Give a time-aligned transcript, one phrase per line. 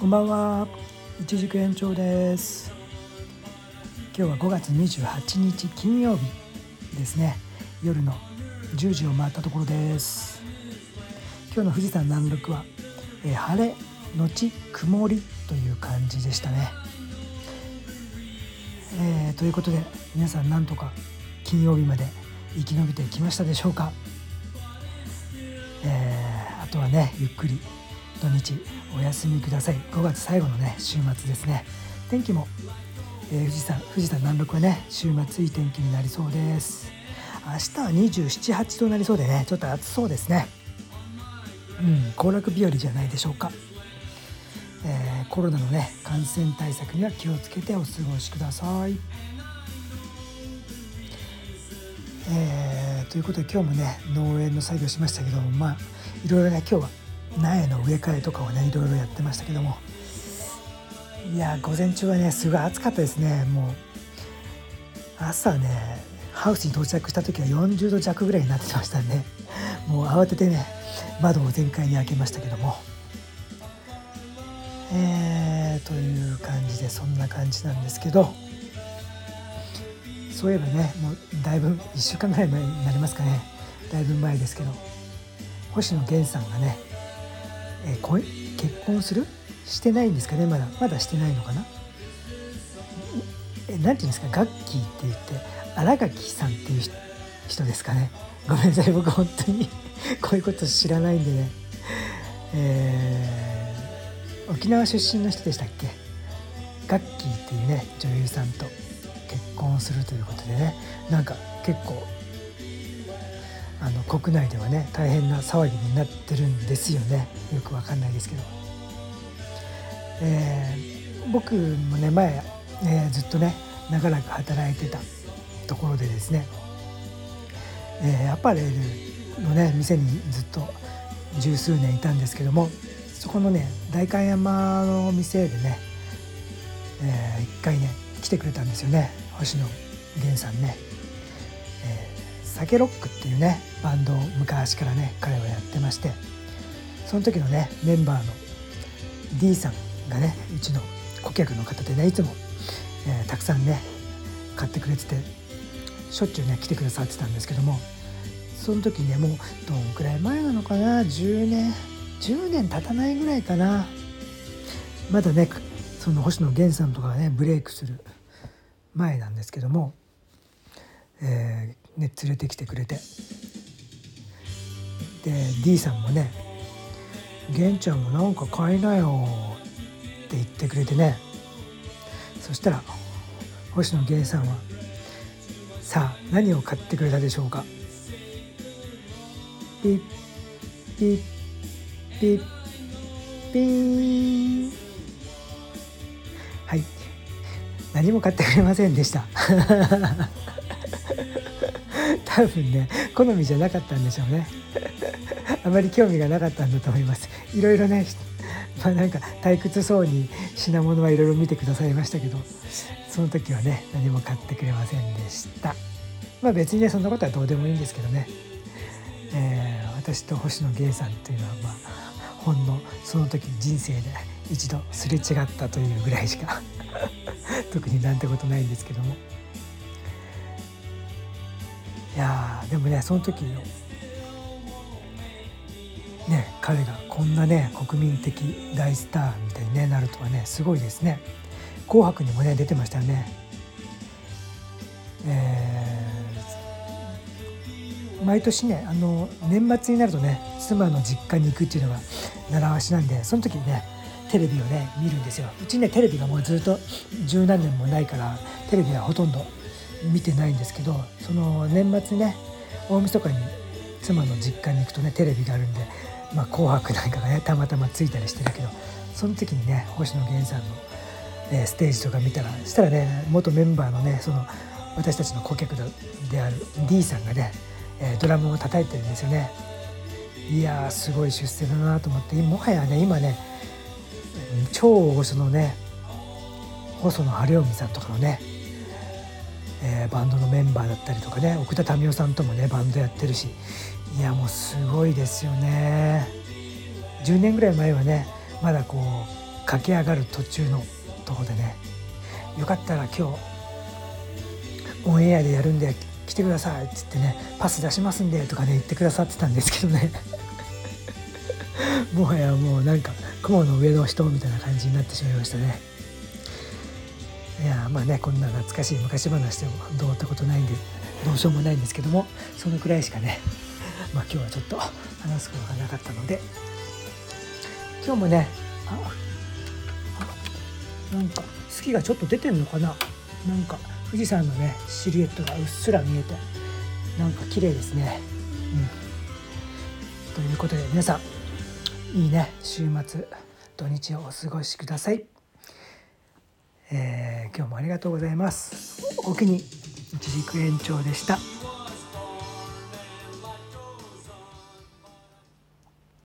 [0.00, 0.66] こんばんは。
[1.20, 2.72] 一軸延長です。
[4.16, 6.24] 今日は5月28日金曜日
[6.96, 7.36] ですね。
[7.84, 8.14] 夜の
[8.76, 10.40] 10時を回ったところです。
[11.52, 12.64] 今日の富士山南麓は、
[13.26, 13.74] えー、晴れ
[14.16, 16.70] のち曇りという感じでしたね、
[19.02, 19.82] えー、ということで
[20.14, 20.92] 皆さんなんとか
[21.44, 22.06] 金曜日まで
[22.56, 23.92] 生き延びてきましたでしょうか、
[25.84, 27.60] えー、あとはねゆっくり
[28.20, 28.54] 土日
[28.96, 29.76] お休みください。
[29.92, 31.64] 5月最後のね週末ですね。
[32.10, 32.46] 天気も、
[33.32, 36.90] えー、富士山富士山南麓はね週末いい天気になりそうです。
[37.46, 40.46] 明日は278度になりそうでねちょっと暑そうですね。
[41.80, 43.50] うん行楽日和じゃないでしょうか、
[44.84, 48.98] えー、コロナのね感染対策には気をつけてお過ごしください。
[52.32, 55.76] えー、ということで今日もね農園の作業しましたけどもまあ
[56.24, 56.99] いろいろね今日は
[57.38, 59.76] 苗の植え替えとかをねいろいろやってましたけども。
[61.32, 63.44] いや午前中はねすごい暑かったですね。
[63.44, 63.74] もう
[65.18, 69.24] 朝ねハウスに到着した時は40度弱ぐらいになってましたね。
[69.86, 70.64] もう慌ててね
[71.20, 72.76] 窓を全開に開けましたけども。
[74.92, 78.32] えー、という感じでそんな感じなんですけど。
[80.32, 83.40] そういえばねもうだいぶ1週間ぐらい前になりますかね。
[83.92, 84.72] だいぶ前ですけど
[85.72, 86.78] 星野源さんがね
[88.18, 89.26] えー、結婚する？
[89.66, 90.46] してないんですかね？
[90.46, 91.64] まだまだしてないのかな？
[93.68, 94.28] えなんていうんですか？
[94.32, 95.20] ガッキーって言って
[95.76, 96.82] 新垣さんっていう
[97.48, 98.10] 人ですかね？
[98.48, 98.92] ごめんなさい。
[98.92, 99.68] 僕本当に
[100.20, 101.50] こういうこと知らないんでね。
[102.54, 105.88] えー、沖縄出身の人でしたっけ？
[106.88, 108.64] ガッキーっていうね女優さんと
[109.28, 110.74] 結婚するということでね。
[111.10, 112.02] なんか結構
[113.80, 117.28] あの国内ではね大変な騒ぎになってるんですよね。
[117.54, 118.42] よくわかんないですけど、
[120.22, 122.42] えー、僕もね前、
[122.84, 123.54] えー、ずっとね
[123.90, 124.98] 長らく働いてた
[125.66, 126.46] ところでですね、
[128.02, 128.66] えー、アパレル
[129.42, 130.68] のね店にずっと
[131.38, 132.68] 十数年いたんですけども
[133.14, 135.78] そこのね代官山の店でね、
[137.02, 137.88] えー、一回ね
[138.20, 139.10] 来てくれたんですよね。
[139.38, 139.66] 星野
[140.16, 140.76] 源さんね。
[141.82, 142.09] えー、
[142.60, 146.12] サケロックっていうねバンドを昔からね彼はやってまして
[147.06, 148.32] その時のねメンバーの
[149.40, 149.72] D さん
[150.10, 150.82] がねうちの
[151.22, 152.28] 顧客の方でねいつも、
[153.08, 153.80] えー、たくさんね
[154.56, 155.16] 買ってくれてて
[156.10, 157.78] しょっちゅうね来てくださってたんですけども
[158.56, 159.30] その時ねもう
[159.66, 161.72] どんくらい前なのかな10年
[162.20, 163.86] 10年経たないぐらいかな。
[165.10, 165.48] まだね
[165.98, 168.04] その星野源さんとかがねブレイクする
[168.94, 169.94] 前なんですけども、
[171.22, 173.00] えね、連れてきてくれて。
[175.24, 176.32] で D さんもね
[177.54, 179.28] 「玄ちゃんもなんか買いなよ」
[180.24, 181.18] って言ってくれてね。
[182.40, 182.82] そしたら
[183.74, 184.56] 星野源さんは
[185.82, 187.64] 「さあ何を買ってくれたでしょうか?」
[189.82, 190.00] ピッ
[190.98, 191.20] ピッ
[192.20, 192.42] ピッ
[193.52, 194.70] ピー。
[196.66, 196.84] はい。
[197.92, 199.26] 何も買ってくれませんでした。
[202.34, 204.46] 多分ね好みじゃなかったんでしょうね。
[205.64, 207.28] あまり興味がなかったんだと思います。
[207.54, 208.06] いろいろね
[208.82, 212.38] まあなんか退屈そうに品物はいろいろ見てくださいましたけど
[213.08, 215.74] その時はね何も買ってくれませんでした。
[216.40, 218.28] まあ別にねそんなことはどうでもいいんですけどね、
[219.34, 221.74] えー、私と星野源さんっていうのはまあ
[222.38, 224.00] ほんのその時人生で
[224.50, 226.62] 一度すれ違ったというぐらいしか
[227.72, 229.14] 特になんてことないんですけども。
[232.70, 233.60] でもねその時の
[236.28, 241.20] ね彼がこんなね国民的大スターみたいに、ね、なるとはねすごいですね
[241.88, 243.40] 「紅白」にもね出てましたよね。
[245.26, 252.00] えー、毎年ねあの年末になるとね妻の実家に行くっていうのが
[252.50, 253.84] 習わしなんでその時にね
[254.30, 256.78] テレビをね見るんですようちねテレビがもうずっと
[257.26, 258.38] 十何年もないから
[258.70, 259.44] テレビはほとんど
[260.10, 262.36] 見てないんですけどその年末ね
[262.88, 263.34] 大晦日に
[264.02, 265.80] 妻の実家に行くとねテレビがあるんで
[266.34, 268.68] 「まあ、紅白」なんかがねたまたまついたりしてるけど
[269.14, 270.64] その時にね星野源さんの、
[271.52, 274.46] えステージとか見たらしたらね元メンバーのねその
[274.96, 275.74] 私たちの顧客
[276.30, 276.56] である
[276.88, 277.52] D さんがね、
[278.00, 279.50] えドラムを叩いてるんですよね。
[280.50, 283.36] いやーすごい出世だなと思ってもはやね今ね
[284.72, 285.76] 超大御所のね
[287.00, 288.40] 細野晴臣さんとかのね
[289.82, 293.48] えー、バンドのメンバーだったりとかね奥田民生さんともねバンドやってるし
[294.18, 296.26] いやもうすごいですよね。
[297.24, 298.26] 10年ぐらい前はね
[298.62, 300.82] まだこう駆け上がる途中の
[301.24, 301.76] とこでね
[302.58, 303.22] よかったら今日
[305.04, 305.94] オンエアでやるんで
[306.26, 310.10] 来てくださいっつってねパス出しますんでとかね言ってくださってたんですけどね。
[312.12, 313.12] もはやもうなんか
[313.42, 315.80] 雲の上の人みたいな感じになってしまいましたね。
[317.62, 320.72] いやまあねこんな懐かしい昔話でもどうってことないんで
[321.24, 322.26] どうしようもないんですけども
[322.56, 323.38] そのくらいしかね
[324.14, 326.40] まあ今日はちょっと話すことがなかったので
[328.04, 328.48] 今日もね
[328.86, 329.12] あ
[331.14, 332.94] なんか月がちょっと出てんのかな？
[333.48, 333.78] なんか
[334.10, 336.34] 富士山のねシルエットがうっすら見えて
[337.18, 338.20] なんか綺麗ですね。
[338.74, 338.76] う
[340.30, 340.34] ん。
[340.34, 341.20] ということで皆さ
[342.14, 343.26] んいいね週末
[343.76, 345.24] 土日をお過ごしください、
[346.92, 349.04] えー、今日もありがとうございます。
[349.24, 351.59] おおきに一軸延長でした。